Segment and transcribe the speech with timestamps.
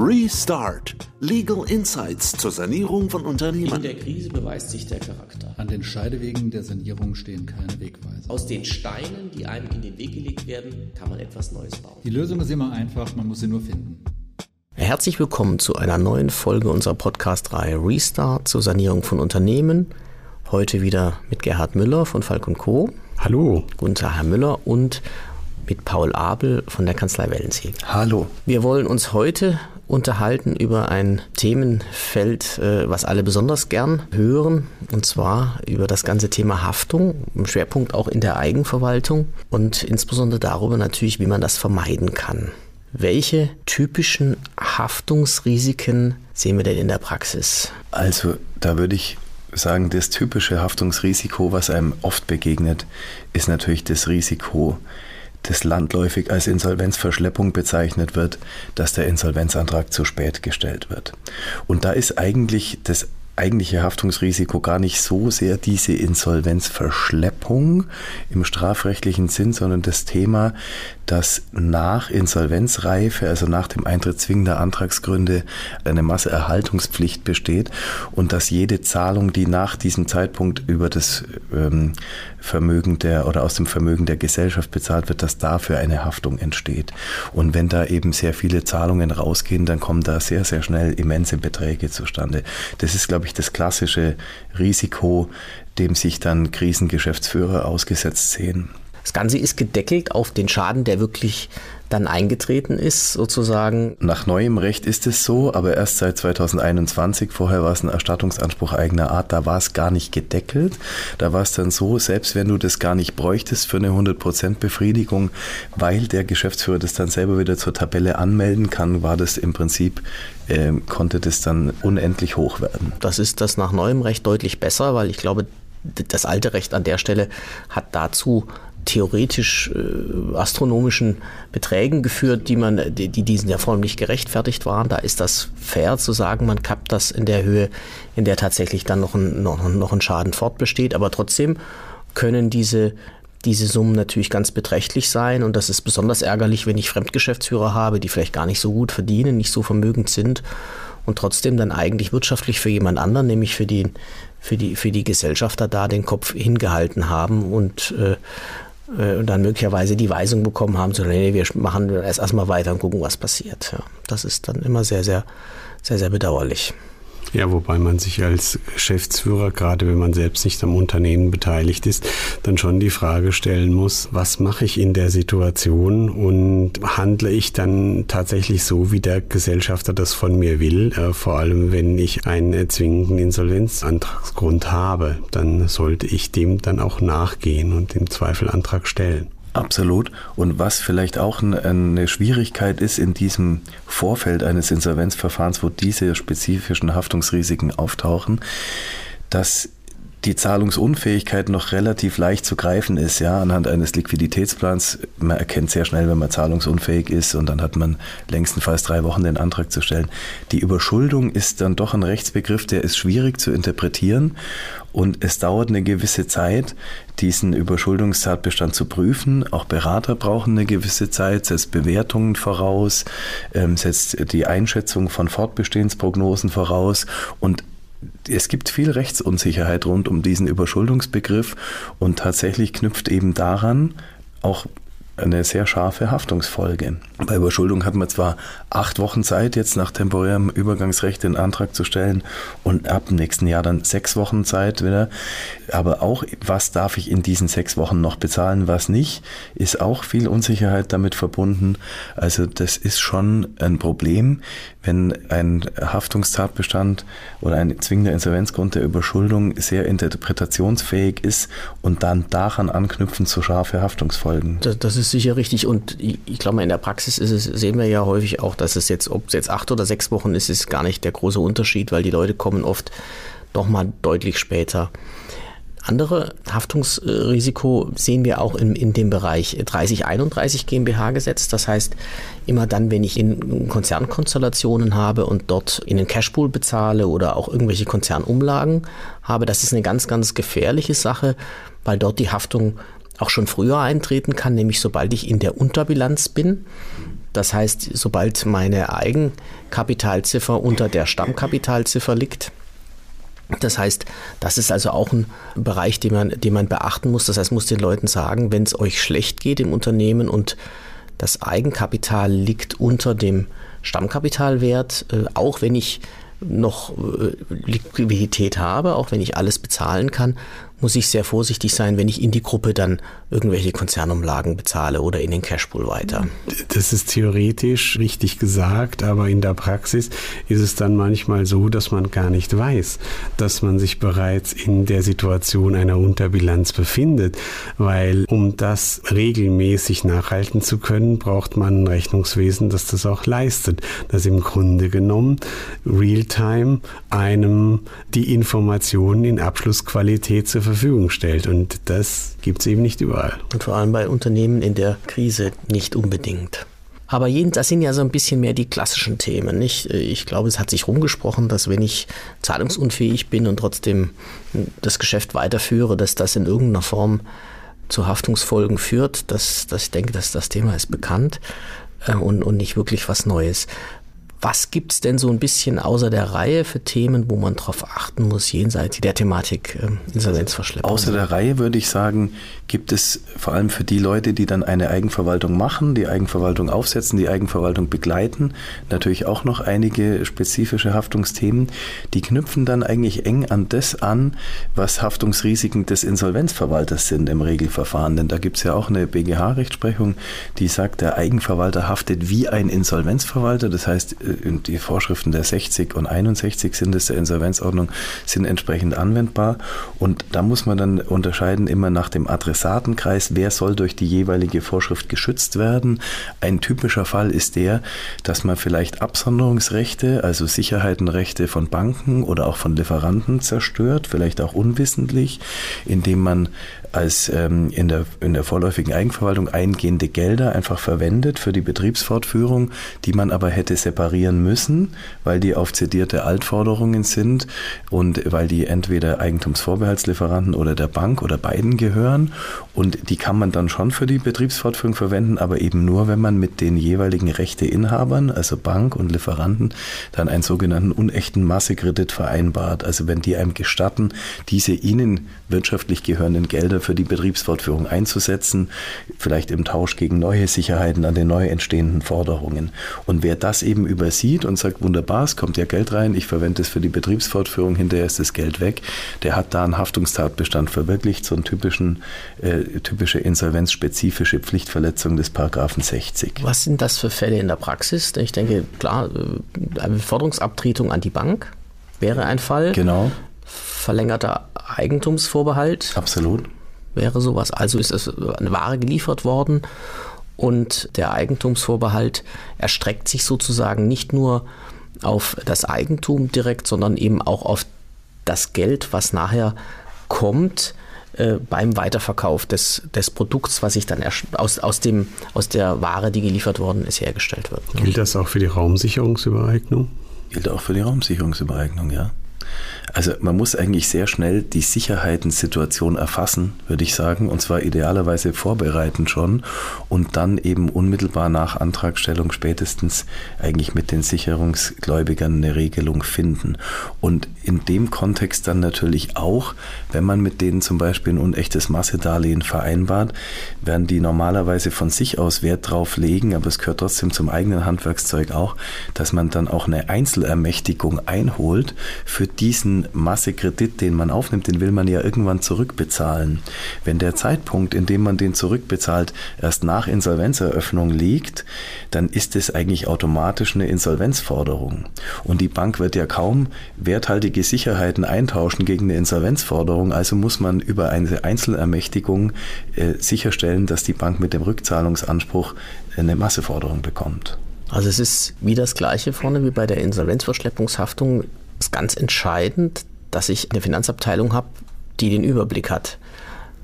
[0.00, 0.94] Restart.
[1.18, 3.74] Legal Insights zur Sanierung von Unternehmen.
[3.74, 5.52] In der Krise beweist sich der Charakter.
[5.56, 8.30] An den Scheidewegen der Sanierung stehen keine Wegweiser.
[8.30, 11.96] Aus den Steinen, die einem in den Weg gelegt werden, kann man etwas Neues bauen.
[12.04, 14.04] Die Lösung ist immer einfach, man muss sie nur finden.
[14.72, 19.86] Herzlich willkommen zu einer neuen Folge unserer Podcast-Reihe Restart zur Sanierung von Unternehmen.
[20.52, 22.90] Heute wieder mit Gerhard Müller von Falk Co.
[23.18, 23.64] Hallo.
[23.76, 24.64] Guten Tag, Herr Müller.
[24.64, 25.02] Und
[25.68, 27.74] mit Paul Abel von der Kanzlei Wellensieg.
[27.84, 28.28] Hallo.
[28.46, 29.58] Wir wollen uns heute
[29.88, 36.30] unterhalten über ein Themenfeld, äh, was alle besonders gern hören, und zwar über das ganze
[36.30, 41.56] Thema Haftung, im Schwerpunkt auch in der Eigenverwaltung und insbesondere darüber natürlich, wie man das
[41.56, 42.52] vermeiden kann.
[42.92, 47.70] Welche typischen Haftungsrisiken sehen wir denn in der Praxis?
[47.90, 49.18] Also da würde ich
[49.52, 52.86] sagen, das typische Haftungsrisiko, was einem oft begegnet,
[53.32, 54.78] ist natürlich das Risiko,
[55.48, 58.38] das landläufig als Insolvenzverschleppung bezeichnet wird,
[58.74, 61.12] dass der Insolvenzantrag zu spät gestellt wird.
[61.66, 63.08] Und da ist eigentlich das
[63.38, 67.84] eigentliche Haftungsrisiko gar nicht so sehr diese Insolvenzverschleppung
[68.30, 70.52] im strafrechtlichen Sinn, sondern das Thema,
[71.06, 75.44] dass nach Insolvenzreife, also nach dem Eintritt zwingender Antragsgründe,
[75.84, 77.70] eine Masseerhaltungspflicht besteht
[78.12, 81.92] und dass jede Zahlung, die nach diesem Zeitpunkt über das ähm,
[82.40, 86.92] Vermögen der oder aus dem Vermögen der Gesellschaft bezahlt wird, dass dafür eine Haftung entsteht.
[87.32, 91.36] Und wenn da eben sehr viele Zahlungen rausgehen, dann kommen da sehr, sehr schnell immense
[91.38, 92.42] Beträge zustande.
[92.78, 94.16] Das ist, glaube ich, das klassische
[94.58, 95.28] Risiko,
[95.78, 98.70] dem sich dann Krisengeschäftsführer ausgesetzt sehen.
[99.02, 101.48] Das Ganze ist gedeckelt auf den Schaden, der wirklich
[101.88, 103.96] dann eingetreten ist, sozusagen.
[104.00, 107.32] Nach neuem Recht ist es so, aber erst seit 2021.
[107.32, 109.32] Vorher war es ein Erstattungsanspruch eigener Art.
[109.32, 110.78] Da war es gar nicht gedeckelt.
[111.18, 114.56] Da war es dann so, selbst wenn du das gar nicht bräuchtest für eine 100%
[114.58, 115.30] Befriedigung,
[115.76, 120.02] weil der Geschäftsführer das dann selber wieder zur Tabelle anmelden kann, war das im Prinzip,
[120.48, 122.92] äh, konnte das dann unendlich hoch werden.
[123.00, 125.46] Das ist das nach neuem Recht deutlich besser, weil ich glaube,
[126.08, 127.28] das alte Recht an der Stelle
[127.70, 128.46] hat dazu
[128.88, 131.18] theoretisch äh, astronomischen
[131.52, 134.88] Beträgen geführt, die man, die, die diesen ja voll nicht gerechtfertigt waren.
[134.88, 137.68] Da ist das fair zu sagen, man kappt das in der Höhe,
[138.16, 140.94] in der tatsächlich dann noch ein, noch, noch ein Schaden fortbesteht.
[140.94, 141.58] Aber trotzdem
[142.14, 142.94] können diese
[143.44, 148.00] diese Summen natürlich ganz beträchtlich sein und das ist besonders ärgerlich, wenn ich Fremdgeschäftsführer habe,
[148.00, 150.42] die vielleicht gar nicht so gut verdienen, nicht so vermögend sind
[151.06, 153.92] und trotzdem dann eigentlich wirtschaftlich für jemand anderen, nämlich für die,
[154.40, 158.16] für die, für die Gesellschafter da den Kopf hingehalten haben und äh,
[158.88, 162.78] und dann möglicherweise die Weisung bekommen haben, so, nee, wir machen erst erstmal weiter und
[162.78, 163.72] gucken, was passiert.
[163.72, 165.24] Ja, das ist dann immer sehr, sehr,
[165.82, 166.72] sehr, sehr bedauerlich.
[167.32, 172.08] Ja, wobei man sich als Geschäftsführer, gerade wenn man selbst nicht am Unternehmen beteiligt ist,
[172.42, 177.52] dann schon die Frage stellen muss, was mache ich in der Situation und handle ich
[177.52, 182.26] dann tatsächlich so, wie der Gesellschafter das von mir will, äh, vor allem wenn ich
[182.26, 188.88] einen zwingenden Insolvenzantragsgrund habe, dann sollte ich dem dann auch nachgehen und im Zweifel Antrag
[188.88, 189.28] stellen.
[189.58, 190.12] Absolut.
[190.36, 196.94] Und was vielleicht auch eine Schwierigkeit ist in diesem Vorfeld eines Insolvenzverfahrens, wo diese spezifischen
[196.94, 198.40] Haftungsrisiken auftauchen,
[199.30, 199.70] dass
[200.24, 204.98] die Zahlungsunfähigkeit noch relativ leicht zu greifen ist, ja, anhand eines Liquiditätsplans.
[205.18, 207.96] Man erkennt sehr schnell, wenn man zahlungsunfähig ist und dann hat man
[208.28, 210.08] längstenfalls drei Wochen den Antrag zu stellen.
[210.50, 214.36] Die Überschuldung ist dann doch ein Rechtsbegriff, der ist schwierig zu interpretieren
[214.92, 216.74] und es dauert eine gewisse Zeit,
[217.20, 219.50] diesen Überschuldungstatbestand zu prüfen.
[219.52, 223.04] Auch Berater brauchen eine gewisse Zeit, setzt Bewertungen voraus,
[223.54, 227.06] ähm, setzt die Einschätzung von Fortbestehensprognosen voraus
[227.38, 227.62] und
[228.28, 231.56] es gibt viel Rechtsunsicherheit rund um diesen Überschuldungsbegriff
[231.98, 233.94] und tatsächlich knüpft eben daran
[234.42, 234.66] auch
[235.18, 236.96] eine sehr scharfe Haftungsfolge.
[237.18, 238.36] Bei Überschuldung hat man zwar
[238.70, 242.22] acht Wochen Zeit, jetzt nach temporärem Übergangsrecht den Antrag zu stellen
[242.64, 245.08] und ab nächsten Jahr dann sechs Wochen Zeit wieder.
[245.72, 249.22] Aber auch, was darf ich in diesen sechs Wochen noch bezahlen, was nicht,
[249.54, 251.76] ist auch viel Unsicherheit damit verbunden.
[252.16, 254.42] Also das ist schon ein Problem,
[254.82, 257.04] wenn ein Haftungstatbestand
[257.40, 261.48] oder ein zwingender Insolvenzgrund der Überschuldung sehr interpretationsfähig ist
[261.82, 264.60] und dann daran anknüpfen zu scharfe Haftungsfolgen.
[264.60, 267.86] Das ist ist sicher richtig und ich, ich glaube, in der Praxis es, sehen wir
[267.86, 270.68] ja häufig auch, dass es jetzt, ob es jetzt acht oder sechs Wochen ist, ist
[270.68, 272.90] gar nicht der große Unterschied, weil die Leute kommen oft
[273.52, 274.90] doch mal deutlich später.
[275.82, 281.48] Andere Haftungsrisiko sehen wir auch in, in dem Bereich 3031 GmbH-Gesetz.
[281.48, 281.96] Das heißt,
[282.44, 287.48] immer dann, wenn ich in Konzernkonstellationen habe und dort in den Cashpool bezahle oder auch
[287.48, 288.82] irgendwelche Konzernumlagen
[289.22, 291.36] habe, das ist eine ganz, ganz gefährliche Sache,
[291.84, 292.78] weil dort die Haftung
[293.18, 296.64] auch schon früher eintreten kann, nämlich sobald ich in der Unterbilanz bin.
[297.32, 302.52] Das heißt, sobald meine Eigenkapitalziffer unter der Stammkapitalziffer liegt,
[303.60, 304.04] das heißt,
[304.40, 307.26] das ist also auch ein Bereich, den man, den man beachten muss.
[307.26, 310.56] Das heißt, muss den Leuten sagen, wenn es euch schlecht geht im Unternehmen und
[311.16, 313.46] das Eigenkapital liegt unter dem
[313.82, 316.00] Stammkapitalwert, äh, auch wenn ich
[316.40, 320.36] noch äh, Liquidität habe, auch wenn ich alles bezahlen kann,
[320.80, 325.20] muss ich sehr vorsichtig sein, wenn ich in die Gruppe dann irgendwelche Konzernumlagen bezahle oder
[325.20, 326.26] in den Cashpool weiter.
[326.68, 330.10] Das ist theoretisch richtig gesagt, aber in der Praxis
[330.48, 332.98] ist es dann manchmal so, dass man gar nicht weiß,
[333.36, 337.36] dass man sich bereits in der Situation einer Unterbilanz befindet,
[337.76, 343.80] weil um das regelmäßig nachhalten zu können, braucht man ein Rechnungswesen, das das auch leistet,
[344.08, 345.36] das im Grunde genommen
[345.84, 347.80] real-time einem
[348.14, 351.46] die Informationen in Abschlussqualität zur Verfügung stellt.
[351.46, 353.38] Und das gibt es eben nicht überall.
[353.52, 356.66] Und vor allem bei Unternehmen in der Krise nicht unbedingt.
[357.10, 359.58] Aber jeden, das sind ja so ein bisschen mehr die klassischen Themen.
[359.58, 359.86] Nicht?
[359.86, 362.06] Ich glaube, es hat sich rumgesprochen, dass wenn ich
[362.42, 364.10] zahlungsunfähig bin und trotzdem
[364.82, 367.20] das Geschäft weiterführe, dass das in irgendeiner Form
[367.88, 369.30] zu Haftungsfolgen führt.
[369.30, 371.40] Das, das, ich denke, dass das Thema ist bekannt
[372.06, 373.66] äh, und, und nicht wirklich was Neues.
[374.40, 377.84] Was gibt es denn so ein bisschen außer der Reihe für Themen, wo man darauf
[377.84, 380.88] achten muss, jenseits der Thematik äh, Insolvenzverschleppung?
[380.88, 382.32] Außer der Reihe würde ich sagen,
[382.68, 387.18] gibt es vor allem für die Leute, die dann eine Eigenverwaltung machen, die Eigenverwaltung aufsetzen,
[387.18, 388.52] die Eigenverwaltung begleiten,
[388.90, 391.68] natürlich auch noch einige spezifische Haftungsthemen.
[392.14, 394.36] Die knüpfen dann eigentlich eng an das an,
[394.76, 398.16] was Haftungsrisiken des Insolvenzverwalters sind im Regelverfahren.
[398.16, 400.14] Denn da gibt es ja auch eine BGH-Rechtsprechung,
[400.58, 403.68] die sagt, der Eigenverwalter haftet wie ein Insolvenzverwalter.
[403.68, 407.90] Das heißt, die Vorschriften der 60 und 61 sind es der Insolvenzordnung
[408.26, 409.58] sind entsprechend anwendbar.
[409.98, 414.60] Und da muss man dann unterscheiden immer nach dem Adressatenkreis, wer soll durch die jeweilige
[414.60, 416.00] Vorschrift geschützt werden.
[416.40, 417.82] Ein typischer Fall ist der,
[418.22, 424.52] dass man vielleicht Absonderungsrechte, also Sicherheitenrechte von Banken oder auch von Lieferanten zerstört, vielleicht auch
[424.52, 425.40] unwissentlich,
[425.86, 426.48] indem man
[426.92, 432.70] als ähm, in, der, in der vorläufigen Eigenverwaltung eingehende Gelder einfach verwendet für die Betriebsfortführung,
[433.04, 434.94] die man aber hätte separieren müssen,
[435.24, 437.46] weil die auf zedierte Altforderungen sind
[437.90, 442.32] und weil die entweder Eigentumsvorbehaltslieferanten oder der Bank oder beiden gehören.
[442.74, 446.38] Und die kann man dann schon für die Betriebsfortführung verwenden, aber eben nur, wenn man
[446.38, 449.74] mit den jeweiligen Rechteinhabern, also Bank und Lieferanten,
[450.12, 452.84] dann einen sogenannten unechten Massekredit vereinbart.
[452.84, 454.10] Also wenn die einem gestatten,
[454.48, 458.70] diese ihnen wirtschaftlich gehörenden Gelder für die Betriebsfortführung einzusetzen,
[459.18, 462.70] vielleicht im Tausch gegen neue Sicherheiten an den neu entstehenden Forderungen.
[463.06, 466.62] Und wer das eben übersieht und sagt, wunderbar, es kommt ja Geld rein, ich verwende
[466.62, 468.82] es für die Betriebsfortführung, hinterher ist das Geld weg,
[469.22, 472.02] der hat da einen Haftungstatbestand verwirklicht, so eine typischen,
[472.40, 476.42] äh, typische insolvenzspezifische Pflichtverletzung des Paragraphen 60.
[476.42, 478.12] Was sind das für Fälle in der Praxis?
[478.16, 481.52] Ich denke, klar, äh, eine Forderungsabtretung an die Bank
[482.00, 482.72] wäre ein Fall.
[482.72, 483.10] Genau.
[483.44, 485.92] Verlängerter Eigentumsvorbehalt.
[485.96, 486.44] Absolut
[486.94, 487.50] wäre sowas.
[487.50, 489.62] Also ist es eine Ware geliefert worden
[490.36, 492.24] und der Eigentumsvorbehalt
[492.58, 494.44] erstreckt sich sozusagen nicht nur
[495.02, 497.66] auf das Eigentum direkt, sondern eben auch auf
[498.24, 499.54] das Geld, was nachher
[500.08, 500.74] kommt
[501.14, 506.10] äh, beim Weiterverkauf des, des Produkts, was sich dann aus, aus, dem, aus der Ware,
[506.10, 507.62] die geliefert worden ist, hergestellt wird.
[507.74, 509.88] Gilt das auch für die Raumsicherungsübereignung?
[510.30, 512.10] Gilt auch für die Raumsicherungsübereignung, ja.
[512.94, 518.32] Also man muss eigentlich sehr schnell die Sicherheitensituation erfassen, würde ich sagen, und zwar idealerweise
[518.32, 519.42] vorbereiten schon
[519.88, 523.04] und dann eben unmittelbar nach Antragstellung spätestens
[523.38, 526.56] eigentlich mit den Sicherungsgläubigern eine Regelung finden.
[527.00, 529.54] Und in dem Kontext dann natürlich auch,
[529.92, 533.12] wenn man mit denen zum Beispiel ein unechtes Massedarlehen vereinbart,
[533.60, 537.64] werden die normalerweise von sich aus Wert drauf legen, aber es gehört trotzdem zum eigenen
[537.64, 538.56] Handwerkszeug auch,
[538.94, 541.74] dass man dann auch eine Einzelermächtigung einholt
[542.04, 546.40] für diesen Massekredit, den man aufnimmt, den will man ja irgendwann zurückbezahlen.
[546.84, 551.44] Wenn der Zeitpunkt, in dem man den zurückbezahlt, erst nach Insolvenzeröffnung liegt,
[551.90, 554.86] dann ist es eigentlich automatisch eine Insolvenzforderung.
[555.24, 560.60] Und die Bank wird ja kaum werthaltige Sicherheiten eintauschen gegen eine Insolvenzforderung, also muss man
[560.60, 562.32] über eine Einzelermächtigung
[562.76, 565.54] äh, sicherstellen, dass die Bank mit dem Rückzahlungsanspruch
[565.96, 567.38] eine Masseforderung bekommt.
[567.70, 571.24] Also es ist wie das gleiche vorne wie bei der Insolvenzverschleppungshaftung
[571.58, 574.48] ist ganz entscheidend, dass ich eine Finanzabteilung habe,
[575.00, 575.98] die den Überblick hat.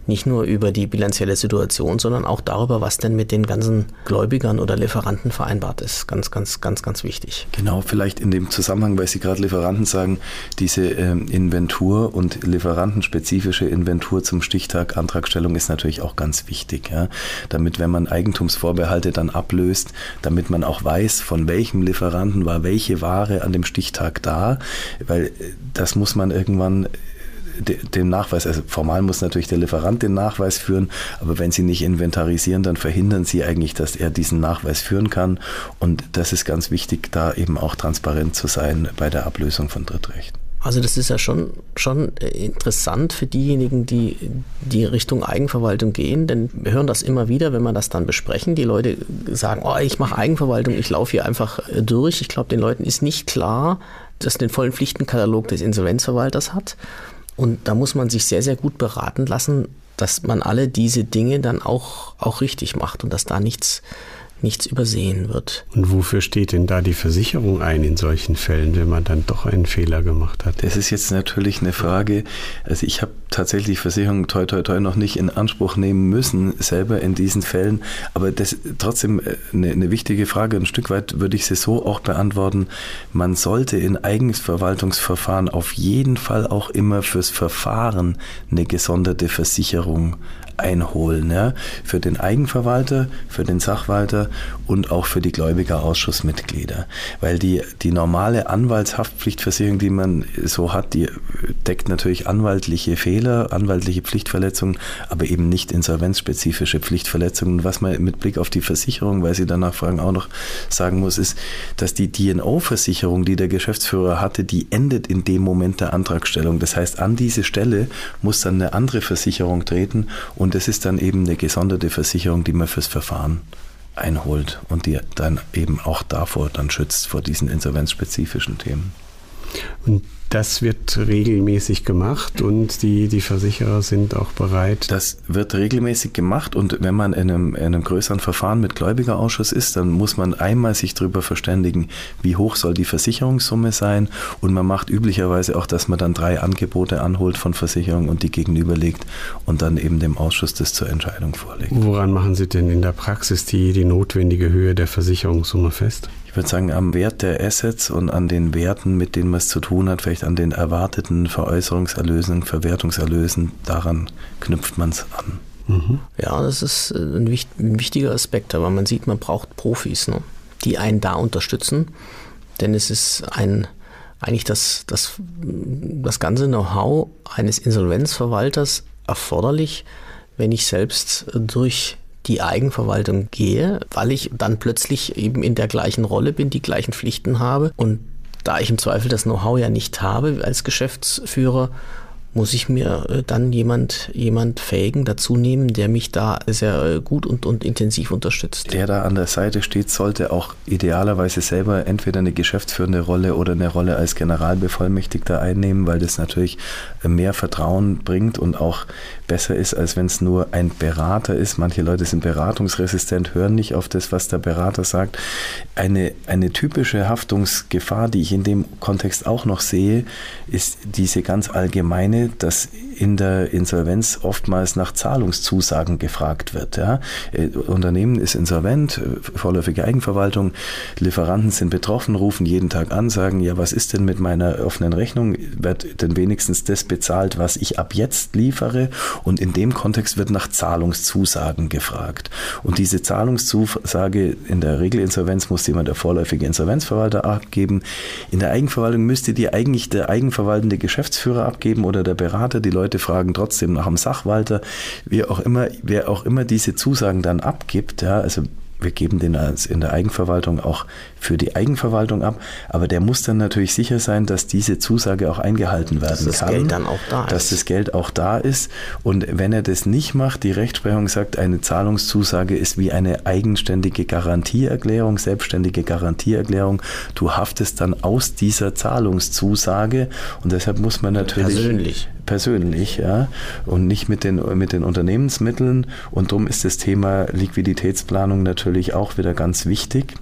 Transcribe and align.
Nicht 0.06 0.26
nur 0.26 0.44
über 0.44 0.72
die 0.72 0.86
bilanzielle 0.86 1.36
Situation, 1.36 1.98
sondern 1.98 2.24
auch 2.24 2.40
darüber, 2.40 2.80
was 2.80 2.98
denn 2.98 3.16
mit 3.16 3.32
den 3.32 3.46
ganzen 3.46 3.86
Gläubigern 4.04 4.58
oder 4.58 4.76
Lieferanten 4.76 5.30
vereinbart 5.30 5.80
ist. 5.80 6.06
Ganz, 6.06 6.30
ganz, 6.30 6.60
ganz, 6.60 6.82
ganz 6.82 7.04
wichtig. 7.04 7.46
Genau, 7.52 7.80
vielleicht 7.80 8.20
in 8.20 8.30
dem 8.30 8.50
Zusammenhang, 8.50 8.98
weil 8.98 9.06
Sie 9.06 9.20
gerade 9.20 9.40
Lieferanten 9.40 9.84
sagen, 9.84 10.18
diese 10.58 10.86
ähm, 10.88 11.28
Inventur 11.28 12.14
und 12.14 12.44
lieferantenspezifische 12.44 13.66
Inventur 13.66 14.22
zum 14.22 14.42
Stichtag 14.42 14.96
Antragstellung 14.96 15.56
ist 15.56 15.68
natürlich 15.68 16.02
auch 16.02 16.16
ganz 16.16 16.48
wichtig, 16.48 16.90
ja? 16.90 17.08
damit 17.48 17.78
wenn 17.78 17.90
man 17.90 18.06
Eigentumsvorbehalte 18.06 19.12
dann 19.12 19.30
ablöst, 19.30 19.92
damit 20.22 20.50
man 20.50 20.64
auch 20.64 20.84
weiß, 20.84 21.20
von 21.20 21.48
welchem 21.48 21.82
Lieferanten 21.82 22.44
war 22.44 22.62
welche 22.62 23.00
Ware 23.00 23.42
an 23.42 23.52
dem 23.52 23.64
Stichtag 23.64 24.22
da, 24.22 24.58
weil 25.06 25.26
äh, 25.26 25.30
das 25.72 25.96
muss 25.96 26.14
man 26.14 26.30
irgendwann 26.30 26.88
den 27.58 28.08
Nachweis, 28.08 28.46
also 28.46 28.62
formal 28.66 29.02
muss 29.02 29.20
natürlich 29.20 29.48
der 29.48 29.58
Lieferant 29.58 30.02
den 30.02 30.14
Nachweis 30.14 30.58
führen, 30.58 30.90
aber 31.20 31.38
wenn 31.38 31.50
Sie 31.50 31.62
nicht 31.62 31.82
inventarisieren, 31.82 32.62
dann 32.62 32.76
verhindern 32.76 33.24
Sie 33.24 33.44
eigentlich, 33.44 33.74
dass 33.74 33.96
er 33.96 34.10
diesen 34.10 34.40
Nachweis 34.40 34.80
führen 34.80 35.10
kann. 35.10 35.38
Und 35.78 36.04
das 36.12 36.32
ist 36.32 36.44
ganz 36.44 36.70
wichtig, 36.70 37.10
da 37.12 37.32
eben 37.32 37.58
auch 37.58 37.74
transparent 37.74 38.34
zu 38.34 38.46
sein 38.46 38.88
bei 38.96 39.10
der 39.10 39.26
Ablösung 39.26 39.68
von 39.68 39.86
Drittrechten. 39.86 40.44
Also 40.64 40.80
das 40.80 40.96
ist 40.96 41.10
ja 41.10 41.18
schon, 41.18 41.50
schon 41.76 42.08
interessant 42.16 43.12
für 43.12 43.26
diejenigen, 43.26 43.84
die 43.84 44.16
die 44.62 44.86
Richtung 44.86 45.22
Eigenverwaltung 45.22 45.92
gehen, 45.92 46.26
denn 46.26 46.48
wir 46.54 46.72
hören 46.72 46.86
das 46.86 47.02
immer 47.02 47.28
wieder, 47.28 47.52
wenn 47.52 47.62
wir 47.62 47.74
das 47.74 47.90
dann 47.90 48.06
besprechen. 48.06 48.54
Die 48.54 48.64
Leute 48.64 48.96
sagen, 49.30 49.60
oh, 49.62 49.76
ich 49.78 49.98
mache 49.98 50.16
Eigenverwaltung, 50.16 50.72
ich 50.72 50.88
laufe 50.88 51.10
hier 51.10 51.26
einfach 51.26 51.60
durch. 51.82 52.22
Ich 52.22 52.28
glaube, 52.28 52.48
den 52.48 52.60
Leuten 52.60 52.84
ist 52.84 53.02
nicht 53.02 53.26
klar, 53.26 53.78
dass 54.18 54.38
den 54.38 54.48
vollen 54.48 54.72
Pflichtenkatalog 54.72 55.48
des 55.48 55.60
Insolvenzverwalters 55.60 56.54
hat. 56.54 56.78
Und 57.36 57.66
da 57.66 57.74
muss 57.74 57.94
man 57.94 58.10
sich 58.10 58.26
sehr, 58.26 58.42
sehr 58.42 58.56
gut 58.56 58.78
beraten 58.78 59.26
lassen, 59.26 59.68
dass 59.96 60.22
man 60.22 60.42
alle 60.42 60.68
diese 60.68 61.04
Dinge 61.04 61.40
dann 61.40 61.62
auch, 61.62 62.14
auch 62.18 62.40
richtig 62.40 62.76
macht 62.76 63.04
und 63.04 63.12
dass 63.12 63.24
da 63.24 63.40
nichts, 63.40 63.82
nichts 64.42 64.66
übersehen 64.66 65.28
wird. 65.28 65.66
Und 65.74 65.90
wofür 65.90 66.20
steht 66.20 66.52
denn 66.52 66.66
da 66.66 66.82
die 66.82 66.94
Versicherung 66.94 67.62
ein 67.62 67.82
in 67.82 67.96
solchen 67.96 68.36
Fällen, 68.36 68.76
wenn 68.76 68.88
man 68.88 69.04
dann 69.04 69.24
doch 69.26 69.46
einen 69.46 69.66
Fehler 69.66 70.02
gemacht 70.02 70.44
hat? 70.44 70.62
Das 70.62 70.76
ist 70.76 70.90
jetzt 70.90 71.10
natürlich 71.10 71.60
eine 71.60 71.72
Frage. 71.72 72.24
Also 72.64 72.86
ich 72.86 73.02
habe 73.02 73.12
tatsächlich 73.30 73.80
Versicherung 73.80 74.26
toi 74.26 74.46
toi 74.46 74.62
toi 74.62 74.80
noch 74.80 74.96
nicht 74.96 75.16
in 75.16 75.30
Anspruch 75.30 75.76
nehmen 75.76 76.08
müssen, 76.08 76.54
selber 76.58 77.00
in 77.00 77.14
diesen 77.14 77.42
Fällen. 77.42 77.82
Aber 78.12 78.30
das 78.30 78.52
ist 78.52 78.78
trotzdem 78.78 79.20
äh, 79.20 79.36
eine, 79.52 79.72
eine 79.72 79.90
wichtige 79.90 80.26
Frage. 80.26 80.56
Ein 80.56 80.66
Stück 80.66 80.90
weit 80.90 81.18
würde 81.18 81.36
ich 81.36 81.46
sie 81.46 81.56
so 81.56 81.84
auch 81.84 82.00
beantworten. 82.00 82.68
Man 83.12 83.34
sollte 83.34 83.78
in 83.78 83.96
Eigenverwaltungsverfahren 83.96 85.48
auf 85.48 85.72
jeden 85.72 86.16
Fall 86.16 86.46
auch 86.46 86.70
immer 86.70 87.02
fürs 87.02 87.30
Verfahren 87.30 88.18
eine 88.50 88.64
gesonderte 88.64 89.28
Versicherung 89.28 90.16
einholen. 90.56 91.30
Ja? 91.30 91.54
Für 91.84 92.00
den 92.00 92.18
Eigenverwalter, 92.18 93.08
für 93.28 93.44
den 93.44 93.60
Sachwalter 93.60 94.28
und 94.66 94.90
auch 94.90 95.06
für 95.06 95.20
die 95.20 95.32
Gläubigerausschussmitglieder. 95.32 96.86
Weil 97.20 97.38
die, 97.38 97.62
die 97.82 97.92
normale 97.92 98.48
Anwaltshaftpflichtversicherung, 98.48 99.78
die 99.78 99.90
man 99.90 100.24
so 100.44 100.72
hat, 100.72 100.94
die 100.94 101.08
deckt 101.66 101.88
natürlich 101.88 102.26
anwaltliche 102.26 102.96
Fehler, 102.96 103.52
anwaltliche 103.52 104.02
Pflichtverletzungen, 104.02 104.78
aber 105.08 105.26
eben 105.26 105.48
nicht 105.48 105.72
insolvenzspezifische 105.72 106.80
Pflichtverletzungen. 106.80 107.64
Was 107.64 107.80
man 107.80 108.02
mit 108.02 108.20
Blick 108.20 108.38
auf 108.38 108.50
die 108.50 108.60
Versicherung, 108.60 109.22
weil 109.22 109.34
Sie 109.34 109.46
danach 109.46 109.74
fragen, 109.74 110.00
auch 110.00 110.12
noch 110.12 110.28
sagen 110.68 111.00
muss, 111.00 111.18
ist, 111.18 111.38
dass 111.76 111.94
die 111.94 112.10
DNO-Versicherung, 112.10 113.24
die 113.24 113.36
der 113.36 113.48
Geschäftsführer 113.48 114.20
hatte, 114.20 114.44
die 114.44 114.66
endet 114.70 115.06
in 115.06 115.24
dem 115.24 115.42
Moment 115.42 115.80
der 115.80 115.94
Antragstellung. 115.94 116.58
Das 116.58 116.76
heißt, 116.76 116.98
an 117.00 117.16
diese 117.16 117.44
Stelle 117.44 117.88
muss 118.22 118.40
dann 118.40 118.54
eine 118.54 118.74
andere 118.74 119.00
Versicherung 119.00 119.64
treten 119.64 120.08
und 120.34 120.43
das 120.52 120.68
ist 120.68 120.84
dann 120.84 120.98
eben 120.98 121.24
eine 121.24 121.36
gesonderte 121.36 121.88
Versicherung, 121.88 122.44
die 122.44 122.52
man 122.52 122.66
fürs 122.66 122.88
Verfahren 122.88 123.40
einholt 123.94 124.60
und 124.68 124.86
die 124.86 124.98
dann 125.14 125.40
eben 125.52 125.78
auch 125.80 126.02
davor 126.02 126.50
dann 126.52 126.68
schützt, 126.68 127.06
vor 127.06 127.22
diesen 127.22 127.48
insolvenzspezifischen 127.48 128.58
Themen. 128.58 128.92
Und 129.86 130.02
das 130.34 130.62
wird 130.62 130.98
regelmäßig 130.98 131.84
gemacht 131.84 132.42
und 132.42 132.82
die, 132.82 133.06
die 133.06 133.20
Versicherer 133.20 133.82
sind 133.82 134.16
auch 134.16 134.32
bereit. 134.32 134.90
Das 134.90 135.18
wird 135.28 135.54
regelmäßig 135.54 136.12
gemacht 136.12 136.56
und 136.56 136.78
wenn 136.80 136.94
man 136.96 137.12
in 137.12 137.30
einem, 137.30 137.54
in 137.54 137.66
einem 137.66 137.84
größeren 137.84 138.18
Verfahren 138.18 138.60
mit 138.60 138.74
Gläubigerausschuss 138.74 139.52
ist, 139.52 139.76
dann 139.76 139.90
muss 139.90 140.16
man 140.16 140.34
einmal 140.34 140.74
sich 140.74 140.94
darüber 140.94 141.22
verständigen, 141.22 141.88
wie 142.20 142.34
hoch 142.34 142.56
soll 142.56 142.74
die 142.74 142.84
Versicherungssumme 142.84 143.70
sein 143.70 144.08
und 144.40 144.52
man 144.52 144.66
macht 144.66 144.90
üblicherweise 144.90 145.56
auch, 145.56 145.66
dass 145.66 145.86
man 145.86 146.00
dann 146.00 146.14
drei 146.14 146.40
Angebote 146.40 147.00
anholt 147.00 147.38
von 147.38 147.54
Versicherungen 147.54 148.08
und 148.08 148.24
die 148.24 148.32
gegenüberlegt 148.32 149.06
und 149.46 149.62
dann 149.62 149.76
eben 149.76 150.00
dem 150.00 150.18
Ausschuss 150.18 150.52
das 150.52 150.72
zur 150.72 150.88
Entscheidung 150.88 151.36
vorlegt. 151.36 151.70
Woran 151.76 152.10
machen 152.10 152.34
Sie 152.34 152.48
denn 152.48 152.70
in 152.70 152.82
der 152.82 152.90
Praxis 152.90 153.44
die, 153.44 153.72
die 153.72 153.84
notwendige 153.84 154.50
Höhe 154.50 154.74
der 154.74 154.88
Versicherungssumme 154.88 155.70
fest? 155.70 156.08
Ich 156.34 156.36
würde 156.36 156.48
sagen, 156.48 156.72
am 156.72 156.94
Wert 156.94 157.22
der 157.22 157.40
Assets 157.40 157.90
und 157.90 158.10
an 158.10 158.26
den 158.26 158.54
Werten, 158.54 158.96
mit 158.96 159.14
denen 159.14 159.30
man 159.30 159.38
es 159.38 159.46
zu 159.46 159.60
tun 159.60 159.88
hat, 159.88 160.02
vielleicht 160.02 160.24
an 160.24 160.34
den 160.34 160.50
erwarteten 160.50 161.28
Veräußerungserlösen, 161.28 162.42
Verwertungserlösen, 162.42 163.52
daran 163.64 164.10
knüpft 164.40 164.76
man 164.76 164.88
es 164.88 165.06
an. 165.16 165.38
Mhm. 165.68 166.00
Ja, 166.18 166.42
das 166.42 166.64
ist 166.64 166.90
äh, 166.90 166.98
ein, 166.98 167.28
wichtiger 167.28 168.10
Aspekt, 168.10 168.56
aber 168.56 168.68
man 168.68 168.84
sieht, 168.84 169.06
man 169.06 169.20
braucht 169.20 169.54
Profis, 169.54 170.08
ne, 170.08 170.24
die 170.64 170.76
einen 170.76 171.00
da 171.00 171.12
unterstützen, 171.12 171.92
denn 172.60 172.74
es 172.74 172.90
ist 172.90 173.22
ein, 173.30 173.68
eigentlich 174.18 174.42
das, 174.42 174.82
das, 174.88 175.12
das 175.40 176.18
ganze 176.18 176.48
Know-how 176.48 177.10
eines 177.32 177.58
Insolvenzverwalters 177.58 178.82
erforderlich, 179.06 179.84
wenn 180.36 180.50
ich 180.50 180.66
selbst 180.66 181.26
durch 181.32 181.96
die 182.26 182.40
Eigenverwaltung 182.40 183.28
gehe, 183.30 183.80
weil 183.90 184.12
ich 184.12 184.30
dann 184.36 184.58
plötzlich 184.58 185.16
eben 185.16 185.42
in 185.42 185.54
der 185.54 185.68
gleichen 185.68 186.04
Rolle 186.04 186.32
bin, 186.32 186.50
die 186.50 186.62
gleichen 186.62 186.92
Pflichten 186.92 187.38
habe. 187.38 187.72
Und 187.76 188.00
da 188.44 188.58
ich 188.58 188.70
im 188.70 188.78
Zweifel 188.78 189.08
das 189.08 189.24
Know-how 189.24 189.58
ja 189.58 189.70
nicht 189.70 190.02
habe 190.02 190.40
als 190.42 190.64
Geschäftsführer, 190.64 191.70
muss 192.34 192.52
ich 192.52 192.68
mir 192.68 193.06
äh, 193.08 193.22
dann 193.24 193.52
jemand, 193.52 194.10
jemand 194.12 194.60
Fähigen 194.60 195.04
dazu 195.04 195.36
nehmen, 195.36 195.68
der 195.68 195.88
mich 195.88 196.12
da 196.12 196.38
sehr 196.46 196.82
äh, 196.82 197.00
gut 197.00 197.26
und, 197.26 197.46
und 197.46 197.64
intensiv 197.64 198.10
unterstützt. 198.10 198.72
Der 198.72 198.86
da 198.86 199.02
an 199.02 199.14
der 199.14 199.26
Seite 199.26 199.62
steht, 199.62 199.90
sollte 199.90 200.32
auch 200.32 200.54
idealerweise 200.66 201.40
selber 201.40 201.86
entweder 201.86 202.20
eine 202.20 202.32
geschäftsführende 202.32 203.00
Rolle 203.00 203.34
oder 203.34 203.52
eine 203.52 203.68
Rolle 203.68 203.96
als 203.96 204.14
Generalbevollmächtigter 204.14 205.40
einnehmen, 205.40 205.86
weil 205.86 205.98
das 205.98 206.18
natürlich 206.18 206.58
mehr 207.02 207.32
Vertrauen 207.32 207.98
bringt 207.98 208.38
und 208.38 208.60
auch 208.60 208.86
besser 209.26 209.54
ist, 209.54 209.74
als 209.74 209.96
wenn 209.96 210.06
es 210.06 210.20
nur 210.20 210.48
ein 210.52 210.70
Berater 210.76 211.34
ist. 211.34 211.58
Manche 211.58 211.82
Leute 211.82 212.04
sind 212.04 212.22
beratungsresistent, 212.22 213.34
hören 213.34 213.54
nicht 213.54 213.74
auf 213.74 213.88
das, 213.88 214.12
was 214.12 214.28
der 214.28 214.38
Berater 214.38 214.84
sagt. 214.84 215.18
Eine, 215.74 216.12
eine 216.26 216.52
typische 216.52 217.08
Haftungsgefahr, 217.08 218.08
die 218.08 218.20
ich 218.20 218.32
in 218.32 218.42
dem 218.42 218.64
Kontext 218.80 219.26
auch 219.26 219.44
noch 219.44 219.60
sehe, 219.60 220.04
ist 220.46 220.78
diese 220.84 221.22
ganz 221.22 221.50
allgemeine, 221.50 222.23
dass 222.28 222.68
in 222.98 223.16
der 223.16 223.52
Insolvenz 223.52 224.20
oftmals 224.22 224.76
nach 224.76 224.92
Zahlungszusagen 224.92 225.98
gefragt 225.98 226.54
wird. 226.54 226.76
Ja. 226.76 227.00
Äh, 227.32 227.48
Unternehmen 227.48 228.16
ist 228.16 228.34
insolvent, 228.34 228.98
äh, 228.98 229.38
vorläufige 229.38 229.84
Eigenverwaltung, 229.84 230.52
Lieferanten 230.98 231.50
sind 231.50 231.70
betroffen, 231.70 232.14
rufen 232.14 232.46
jeden 232.46 232.70
Tag 232.70 232.92
an, 232.92 233.10
sagen, 233.10 233.40
ja, 233.40 233.56
was 233.56 233.72
ist 233.72 233.92
denn 233.92 234.04
mit 234.04 234.20
meiner 234.20 234.64
offenen 234.64 234.92
Rechnung? 234.92 235.36
Wird 235.56 236.02
denn 236.02 236.16
wenigstens 236.16 236.64
das 236.64 236.84
bezahlt, 236.84 237.38
was 237.38 237.56
ich 237.56 237.78
ab 237.78 237.94
jetzt 237.94 238.34
liefere? 238.34 238.90
Und 239.22 239.40
in 239.40 239.52
dem 239.52 239.74
Kontext 239.74 240.16
wird 240.16 240.30
nach 240.30 240.48
Zahlungszusagen 240.48 241.68
gefragt. 241.68 242.30
Und 242.62 242.78
diese 242.78 243.02
Zahlungszusage 243.02 244.36
in 244.48 244.60
der 244.60 244.80
Regelinsolvenz 244.80 245.50
muss 245.50 245.66
jemand 245.66 245.88
der 245.88 245.94
vorläufige 245.94 246.46
Insolvenzverwalter 246.46 247.24
abgeben. 247.24 247.82
In 248.30 248.40
der 248.40 248.50
Eigenverwaltung 248.50 249.02
müsste 249.02 249.34
die 249.34 249.52
eigentlich 249.52 249.88
der 249.88 250.08
eigenverwaltende 250.08 250.78
Geschäftsführer 250.78 251.46
abgeben 251.46 251.84
oder 251.84 252.02
der 252.02 252.14
Berater. 252.14 252.60
Die 252.60 252.70
Leute 252.70 252.83
fragen 252.98 253.34
trotzdem 253.34 253.72
nach 253.74 253.86
dem 253.86 253.96
Sachwalter. 253.96 254.60
Wie 255.04 255.24
auch 255.24 255.40
immer, 255.40 255.68
wer 255.82 256.08
auch 256.08 256.24
immer 256.24 256.44
diese 256.44 256.74
Zusagen 256.74 257.22
dann 257.22 257.40
abgibt, 257.40 258.02
ja, 258.02 258.20
also 258.20 258.42
wir 258.84 258.92
geben 258.92 259.18
den 259.18 259.34
als 259.34 259.66
in 259.66 259.80
der 259.80 259.92
Eigenverwaltung 259.92 260.60
auch 260.60 260.86
für 261.18 261.36
die 261.36 261.56
Eigenverwaltung 261.56 262.22
ab, 262.22 262.40
aber 262.68 262.86
der 262.86 263.00
muss 263.00 263.22
dann 263.22 263.38
natürlich 263.38 263.74
sicher 263.74 263.98
sein, 263.98 264.26
dass 264.26 264.46
diese 264.46 264.78
Zusage 264.78 265.30
auch 265.30 265.38
eingehalten 265.38 266.00
werden 266.00 266.26
dass 266.26 266.38
kann. 266.40 266.48
Dass 266.48 266.48
das 266.48 266.50
Geld 266.50 266.70
dann 266.70 266.86
auch 266.86 266.98
da 267.10 267.24
ist. 267.24 267.32
Dass 267.32 267.48
das 267.50 267.64
Geld 267.64 267.94
auch 267.94 268.10
da 268.10 268.38
ist. 268.38 268.70
Und 269.02 269.26
wenn 269.30 269.52
er 269.52 269.62
das 269.62 269.86
nicht 269.86 270.14
macht, 270.14 270.42
die 270.42 270.52
Rechtsprechung 270.52 271.08
sagt, 271.08 271.38
eine 271.38 271.60
Zahlungszusage 271.60 272.56
ist 272.56 272.78
wie 272.78 272.92
eine 272.92 273.26
eigenständige 273.26 274.04
Garantieerklärung, 274.04 275.18
selbstständige 275.18 275.82
Garantieerklärung. 275.82 276.82
Du 277.14 277.32
haftest 277.32 277.80
dann 277.80 277.94
aus 278.02 278.34
dieser 278.34 278.74
Zahlungszusage 278.74 280.08
und 280.42 280.52
deshalb 280.52 280.78
muss 280.78 281.00
man 281.00 281.14
natürlich 281.14 281.54
persönlich 281.54 282.08
persönlich, 282.26 282.98
ja, 282.98 283.28
und 283.66 283.86
nicht 283.86 284.08
mit 284.08 284.24
den, 284.24 284.36
mit 284.56 284.72
den 284.72 284.84
Unternehmensmitteln. 284.84 285.86
Und 286.10 286.32
darum 286.32 286.46
ist 286.46 286.64
das 286.64 286.76
Thema 286.76 287.26
Liquiditätsplanung 287.32 288.42
natürlich 288.42 288.94
auch 288.94 289.18
wieder 289.18 289.34
ganz 289.34 289.66
wichtig. 289.66 290.14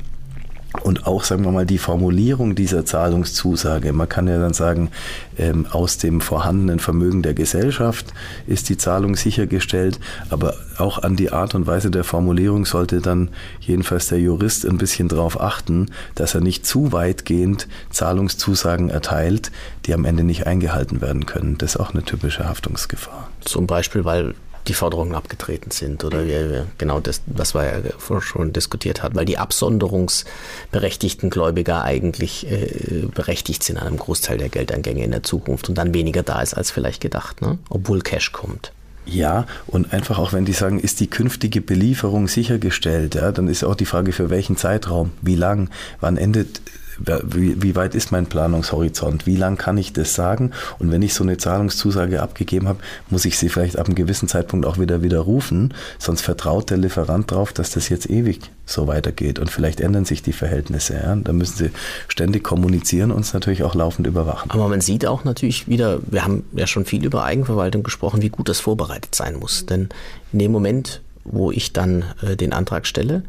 Und 0.80 1.06
auch, 1.06 1.22
sagen 1.22 1.44
wir 1.44 1.52
mal, 1.52 1.66
die 1.66 1.78
Formulierung 1.78 2.54
dieser 2.54 2.86
Zahlungszusage. 2.86 3.92
Man 3.92 4.08
kann 4.08 4.26
ja 4.26 4.38
dann 4.38 4.54
sagen, 4.54 4.90
ähm, 5.36 5.66
aus 5.70 5.98
dem 5.98 6.22
vorhandenen 6.22 6.78
Vermögen 6.78 7.22
der 7.22 7.34
Gesellschaft 7.34 8.06
ist 8.46 8.70
die 8.70 8.78
Zahlung 8.78 9.14
sichergestellt, 9.16 10.00
aber 10.30 10.54
auch 10.78 11.02
an 11.02 11.14
die 11.14 11.30
Art 11.30 11.54
und 11.54 11.66
Weise 11.66 11.90
der 11.90 12.04
Formulierung 12.04 12.64
sollte 12.64 13.00
dann 13.00 13.28
jedenfalls 13.60 14.08
der 14.08 14.18
Jurist 14.18 14.66
ein 14.66 14.78
bisschen 14.78 15.08
darauf 15.08 15.40
achten, 15.40 15.90
dass 16.14 16.34
er 16.34 16.40
nicht 16.40 16.64
zu 16.64 16.90
weitgehend 16.90 17.68
Zahlungszusagen 17.90 18.88
erteilt, 18.88 19.52
die 19.84 19.92
am 19.92 20.06
Ende 20.06 20.24
nicht 20.24 20.46
eingehalten 20.46 21.02
werden 21.02 21.26
können. 21.26 21.58
Das 21.58 21.74
ist 21.74 21.80
auch 21.80 21.92
eine 21.92 22.02
typische 22.02 22.48
Haftungsgefahr. 22.48 23.28
Zum 23.44 23.66
Beispiel, 23.66 24.06
weil 24.06 24.34
die 24.68 24.74
Forderungen 24.74 25.14
abgetreten 25.14 25.70
sind 25.70 26.04
oder 26.04 26.24
wie, 26.26 26.62
genau 26.78 27.00
das, 27.00 27.22
was 27.26 27.54
wir 27.54 27.64
ja 27.64 28.20
schon 28.20 28.52
diskutiert 28.52 29.02
hatten, 29.02 29.16
weil 29.16 29.24
die 29.24 29.38
absonderungsberechtigten 29.38 31.30
Gläubiger 31.30 31.82
eigentlich 31.82 32.50
äh, 32.50 33.06
berechtigt 33.12 33.62
sind 33.62 33.78
an 33.78 33.88
einem 33.88 33.98
Großteil 33.98 34.38
der 34.38 34.48
Geldeingänge 34.48 35.04
in 35.04 35.10
der 35.10 35.22
Zukunft 35.22 35.68
und 35.68 35.76
dann 35.76 35.94
weniger 35.94 36.22
da 36.22 36.40
ist 36.40 36.54
als 36.54 36.70
vielleicht 36.70 37.00
gedacht, 37.00 37.40
ne? 37.42 37.58
obwohl 37.68 38.02
Cash 38.02 38.32
kommt. 38.32 38.72
Ja, 39.04 39.46
und 39.66 39.92
einfach 39.92 40.18
auch 40.18 40.32
wenn 40.32 40.44
die 40.44 40.52
sagen, 40.52 40.78
ist 40.78 41.00
die 41.00 41.08
künftige 41.08 41.60
Belieferung 41.60 42.28
sichergestellt, 42.28 43.16
ja, 43.16 43.32
dann 43.32 43.48
ist 43.48 43.64
auch 43.64 43.74
die 43.74 43.84
Frage, 43.84 44.12
für 44.12 44.30
welchen 44.30 44.56
Zeitraum, 44.56 45.10
wie 45.22 45.34
lang, 45.34 45.70
wann 46.00 46.16
endet 46.16 46.62
wie, 47.04 47.74
weit 47.74 47.94
ist 47.94 48.12
mein 48.12 48.26
Planungshorizont? 48.26 49.26
Wie 49.26 49.36
lang 49.36 49.56
kann 49.56 49.78
ich 49.78 49.92
das 49.92 50.14
sagen? 50.14 50.52
Und 50.78 50.90
wenn 50.90 51.02
ich 51.02 51.14
so 51.14 51.24
eine 51.24 51.36
Zahlungszusage 51.36 52.22
abgegeben 52.22 52.68
habe, 52.68 52.78
muss 53.10 53.24
ich 53.24 53.38
sie 53.38 53.48
vielleicht 53.48 53.78
ab 53.78 53.86
einem 53.86 53.94
gewissen 53.94 54.28
Zeitpunkt 54.28 54.66
auch 54.66 54.78
wieder 54.78 55.02
widerrufen. 55.02 55.74
Sonst 55.98 56.22
vertraut 56.22 56.70
der 56.70 56.78
Lieferant 56.78 57.30
darauf, 57.30 57.52
dass 57.52 57.70
das 57.70 57.88
jetzt 57.88 58.08
ewig 58.10 58.40
so 58.66 58.86
weitergeht. 58.86 59.38
Und 59.38 59.50
vielleicht 59.50 59.80
ändern 59.80 60.04
sich 60.04 60.22
die 60.22 60.32
Verhältnisse. 60.32 60.94
Ja? 60.94 61.16
Da 61.16 61.32
müssen 61.32 61.56
sie 61.56 61.70
ständig 62.08 62.44
kommunizieren 62.44 63.10
und 63.10 63.20
es 63.20 63.34
natürlich 63.34 63.62
auch 63.62 63.74
laufend 63.74 64.06
überwachen. 64.06 64.50
Aber 64.50 64.68
man 64.68 64.80
sieht 64.80 65.06
auch 65.06 65.24
natürlich 65.24 65.68
wieder, 65.68 66.00
wir 66.06 66.24
haben 66.24 66.44
ja 66.52 66.66
schon 66.66 66.84
viel 66.84 67.04
über 67.04 67.24
Eigenverwaltung 67.24 67.82
gesprochen, 67.82 68.22
wie 68.22 68.30
gut 68.30 68.48
das 68.48 68.60
vorbereitet 68.60 69.14
sein 69.14 69.36
muss. 69.36 69.66
Denn 69.66 69.88
in 70.32 70.38
dem 70.38 70.52
Moment, 70.52 71.02
wo 71.24 71.50
ich 71.50 71.72
dann 71.72 72.04
äh, 72.22 72.36
den 72.36 72.52
Antrag 72.52 72.86
stelle, 72.86 73.22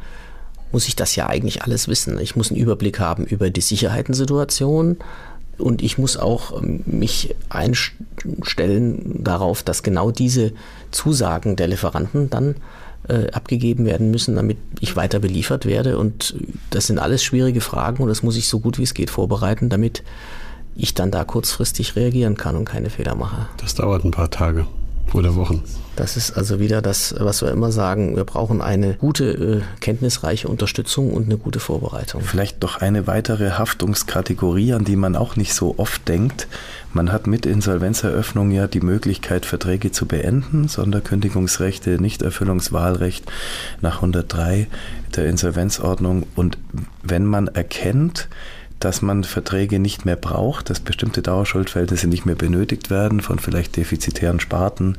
muss 0.73 0.87
ich 0.87 0.95
das 0.95 1.15
ja 1.15 1.27
eigentlich 1.27 1.61
alles 1.61 1.87
wissen. 1.87 2.19
Ich 2.19 2.35
muss 2.35 2.49
einen 2.51 2.59
Überblick 2.59 2.99
haben 2.99 3.25
über 3.25 3.49
die 3.49 3.61
Sicherheitensituation 3.61 4.97
und 5.57 5.81
ich 5.81 5.97
muss 5.97 6.17
auch 6.17 6.61
ähm, 6.61 6.81
mich 6.85 7.35
einstellen 7.47 9.23
darauf, 9.23 9.63
dass 9.63 9.83
genau 9.83 10.11
diese 10.11 10.51
Zusagen 10.91 11.55
der 11.55 11.67
Lieferanten 11.67 12.29
dann 12.29 12.55
äh, 13.07 13.31
abgegeben 13.31 13.85
werden 13.85 14.11
müssen, 14.11 14.35
damit 14.35 14.57
ich 14.79 14.95
weiter 14.95 15.19
beliefert 15.19 15.65
werde. 15.65 15.97
Und 15.97 16.35
das 16.71 16.87
sind 16.87 16.99
alles 16.99 17.23
schwierige 17.23 17.61
Fragen 17.61 18.01
und 18.01 18.09
das 18.09 18.23
muss 18.23 18.35
ich 18.35 18.47
so 18.47 18.59
gut 18.59 18.77
wie 18.79 18.83
es 18.83 18.93
geht 18.93 19.09
vorbereiten, 19.09 19.69
damit 19.69 20.03
ich 20.75 20.95
dann 20.95 21.11
da 21.11 21.23
kurzfristig 21.23 21.95
reagieren 21.95 22.35
kann 22.35 22.55
und 22.55 22.65
keine 22.65 22.89
Fehler 22.89 23.15
mache. 23.15 23.47
Das 23.57 23.75
dauert 23.75 24.03
ein 24.03 24.11
paar 24.11 24.31
Tage 24.31 24.65
oder 25.13 25.35
Wochen. 25.35 25.63
Das 25.95 26.17
ist 26.17 26.31
also 26.31 26.59
wieder 26.59 26.81
das, 26.81 27.13
was 27.19 27.43
wir 27.43 27.51
immer 27.51 27.71
sagen. 27.71 28.15
Wir 28.15 28.23
brauchen 28.23 28.61
eine 28.61 28.95
gute, 28.95 29.25
äh, 29.25 29.61
kenntnisreiche 29.79 30.47
Unterstützung 30.47 31.13
und 31.13 31.25
eine 31.25 31.37
gute 31.37 31.59
Vorbereitung. 31.59 32.21
Vielleicht 32.21 32.63
doch 32.63 32.81
eine 32.81 33.05
weitere 33.05 33.51
Haftungskategorie, 33.51 34.73
an 34.73 34.85
die 34.85 34.95
man 34.95 35.15
auch 35.15 35.35
nicht 35.35 35.53
so 35.53 35.75
oft 35.77 36.07
denkt. 36.07 36.47
Man 36.93 37.11
hat 37.11 37.27
mit 37.27 37.45
Insolvenzeröffnung 37.45 38.49
ja 38.49 38.65
die 38.67 38.81
Möglichkeit, 38.81 39.45
Verträge 39.45 39.91
zu 39.91 40.07
beenden, 40.07 40.67
Sonderkündigungsrechte, 40.67 42.01
Nichterfüllungswahlrecht 42.01 43.31
nach 43.81 43.97
103 43.97 44.67
der 45.15 45.27
Insolvenzordnung. 45.27 46.25
Und 46.35 46.57
wenn 47.03 47.25
man 47.25 47.47
erkennt, 47.49 48.29
dass 48.83 49.01
man 49.01 49.23
Verträge 49.23 49.79
nicht 49.79 50.03
mehr 50.03 50.17
braucht, 50.17 50.69
dass 50.69 50.81
bestimmte 50.81 51.21
Dauerschuldverhältnisse 51.21 52.07
nicht 52.07 52.25
mehr 52.25 52.35
benötigt 52.35 52.89
werden 52.89 53.21
von 53.21 53.39
vielleicht 53.39 53.77
defizitären 53.77 54.41
Sparten, 54.41 54.97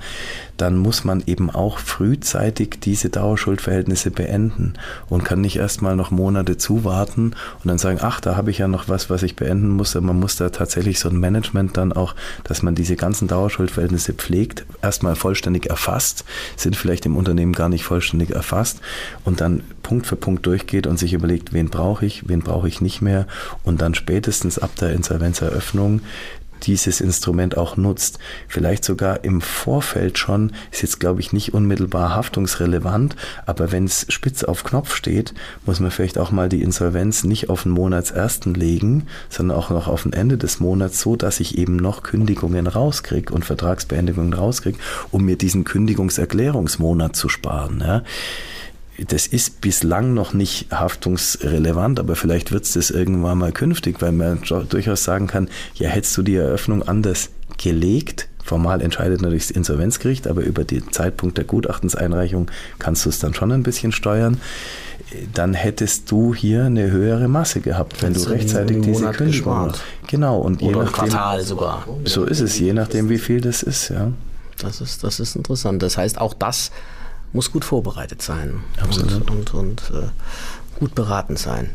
dann 0.56 0.78
muss 0.78 1.04
man 1.04 1.22
eben 1.26 1.50
auch 1.50 1.78
frühzeitig 1.78 2.80
diese 2.80 3.10
Dauerschuldverhältnisse 3.10 4.10
beenden 4.10 4.74
und 5.10 5.24
kann 5.24 5.42
nicht 5.42 5.56
erstmal 5.56 5.96
noch 5.96 6.10
Monate 6.10 6.56
zuwarten 6.56 7.34
und 7.62 7.68
dann 7.68 7.76
sagen, 7.76 7.98
ach, 8.00 8.20
da 8.22 8.36
habe 8.36 8.50
ich 8.50 8.58
ja 8.58 8.68
noch 8.68 8.88
was, 8.88 9.10
was 9.10 9.22
ich 9.22 9.36
beenden 9.36 9.68
muss. 9.68 9.94
Man 9.94 10.18
muss 10.18 10.36
da 10.36 10.48
tatsächlich 10.48 10.98
so 10.98 11.10
ein 11.10 11.20
Management 11.20 11.76
dann 11.76 11.92
auch, 11.92 12.14
dass 12.44 12.62
man 12.62 12.74
diese 12.74 12.96
ganzen 12.96 13.28
Dauerschuldverhältnisse 13.28 14.14
pflegt, 14.14 14.64
erstmal 14.80 15.14
vollständig 15.14 15.66
erfasst, 15.66 16.24
sind 16.56 16.74
vielleicht 16.74 17.04
im 17.04 17.18
Unternehmen 17.18 17.52
gar 17.52 17.68
nicht 17.68 17.84
vollständig 17.84 18.30
erfasst 18.30 18.80
und 19.24 19.42
dann 19.42 19.62
Punkt 19.84 20.08
für 20.08 20.16
Punkt 20.16 20.44
durchgeht 20.46 20.88
und 20.88 20.98
sich 20.98 21.12
überlegt, 21.12 21.52
wen 21.52 21.70
brauche 21.70 22.04
ich, 22.04 22.28
wen 22.28 22.40
brauche 22.40 22.66
ich 22.66 22.80
nicht 22.80 23.00
mehr 23.00 23.28
und 23.62 23.80
dann 23.80 23.94
spätestens 23.94 24.58
ab 24.58 24.74
der 24.74 24.92
Insolvenzeröffnung 24.92 26.00
dieses 26.62 27.00
Instrument 27.00 27.56
auch 27.56 27.76
nutzt. 27.76 28.18
Vielleicht 28.48 28.84
sogar 28.84 29.24
im 29.24 29.40
Vorfeld 29.40 30.18
schon, 30.18 30.52
ist 30.72 30.82
jetzt 30.82 31.00
glaube 31.00 31.20
ich 31.20 31.32
nicht 31.32 31.54
unmittelbar 31.54 32.14
haftungsrelevant, 32.14 33.16
aber 33.46 33.72
wenn 33.72 33.84
es 33.84 34.06
spitz 34.08 34.44
auf 34.44 34.64
Knopf 34.64 34.94
steht, 34.94 35.34
muss 35.66 35.80
man 35.80 35.90
vielleicht 35.90 36.18
auch 36.18 36.30
mal 36.30 36.48
die 36.48 36.62
Insolvenz 36.62 37.24
nicht 37.24 37.50
auf 37.50 37.64
den 37.64 37.72
Monatsersten 37.72 38.54
legen, 38.54 39.06
sondern 39.28 39.58
auch 39.58 39.70
noch 39.70 39.88
auf 39.88 40.04
den 40.04 40.12
Ende 40.12 40.38
des 40.38 40.60
Monats, 40.60 41.00
so 41.00 41.16
dass 41.16 41.40
ich 41.40 41.58
eben 41.58 41.76
noch 41.76 42.02
Kündigungen 42.02 42.66
rauskriege 42.66 43.32
und 43.32 43.44
Vertragsbeendigungen 43.44 44.32
rauskriege, 44.32 44.78
um 45.10 45.24
mir 45.24 45.36
diesen 45.36 45.64
Kündigungserklärungsmonat 45.64 47.14
zu 47.14 47.28
sparen. 47.28 47.82
Ja 47.84 48.02
das 48.98 49.26
ist 49.26 49.60
bislang 49.60 50.14
noch 50.14 50.34
nicht 50.34 50.70
haftungsrelevant, 50.70 51.98
aber 51.98 52.16
vielleicht 52.16 52.52
wird 52.52 52.64
es 52.64 52.74
das 52.74 52.90
irgendwann 52.90 53.38
mal 53.38 53.52
künftig, 53.52 54.00
weil 54.00 54.12
man 54.12 54.42
durchaus 54.68 55.04
sagen 55.04 55.26
kann, 55.26 55.48
ja, 55.74 55.88
hättest 55.88 56.16
du 56.16 56.22
die 56.22 56.36
Eröffnung 56.36 56.82
anders 56.82 57.30
gelegt, 57.58 58.28
Formal 58.44 58.82
entscheidet 58.82 59.22
natürlich 59.22 59.46
das 59.46 59.56
Insolvenzgericht, 59.56 60.26
aber 60.28 60.42
über 60.42 60.64
den 60.64 60.92
Zeitpunkt 60.92 61.38
der 61.38 61.44
Gutachtenseinreichung 61.44 62.50
kannst 62.78 63.06
du 63.06 63.08
es 63.08 63.18
dann 63.18 63.32
schon 63.32 63.50
ein 63.50 63.62
bisschen 63.62 63.90
steuern. 63.90 64.38
Dann 65.32 65.54
hättest 65.54 66.10
du 66.10 66.34
hier 66.34 66.64
eine 66.64 66.90
höhere 66.90 67.26
Masse 67.26 67.60
gehabt, 67.60 68.02
wenn 68.02 68.12
du 68.12 68.20
rechtzeitig 68.20 68.82
diese 68.82 69.10
Kündigung 69.12 69.70
hast. 69.70 69.80
Genau 70.08 70.38
und 70.40 70.60
Oder 70.62 70.70
je 70.70 70.76
nachdem, 70.76 70.92
Quartal 70.92 71.42
sogar. 71.42 71.86
So 72.04 72.24
ist 72.24 72.40
es, 72.40 72.58
je 72.58 72.74
nachdem, 72.74 73.08
wie 73.08 73.18
viel 73.18 73.40
das 73.40 73.62
ist, 73.62 73.88
ja. 73.88 74.12
Das 74.58 74.82
ist, 74.82 75.02
das 75.02 75.20
ist 75.20 75.36
interessant. 75.36 75.82
Das 75.82 75.96
heißt, 75.96 76.20
auch 76.20 76.34
das 76.34 76.70
muss 77.34 77.52
gut 77.52 77.64
vorbereitet 77.64 78.22
sein 78.22 78.62
Absolut. 78.80 79.30
und, 79.30 79.52
und, 79.52 79.54
und 79.54 79.90
äh, 79.90 80.08
gut 80.78 80.94
beraten 80.94 81.36
sein. 81.36 81.70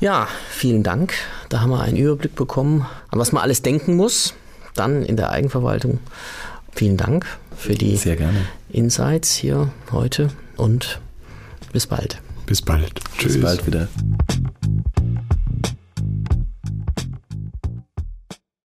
Ja, 0.00 0.28
vielen 0.50 0.82
Dank. 0.82 1.14
Da 1.48 1.60
haben 1.60 1.70
wir 1.70 1.80
einen 1.80 1.96
Überblick 1.96 2.34
bekommen, 2.34 2.86
an 3.10 3.18
was 3.18 3.32
man 3.32 3.42
alles 3.42 3.62
denken 3.62 3.96
muss, 3.96 4.34
dann 4.74 5.02
in 5.02 5.16
der 5.16 5.30
Eigenverwaltung. 5.30 5.98
Vielen 6.72 6.96
Dank 6.96 7.26
für 7.56 7.74
die 7.74 7.98
Insights 8.70 9.34
hier 9.34 9.72
heute 9.92 10.28
und 10.56 11.00
bis 11.72 11.86
bald. 11.86 12.20
Bis 12.46 12.60
bald. 12.60 13.00
Tschüss. 13.16 13.34
Bis 13.34 13.42
bald 13.42 13.66
wieder. 13.66 13.88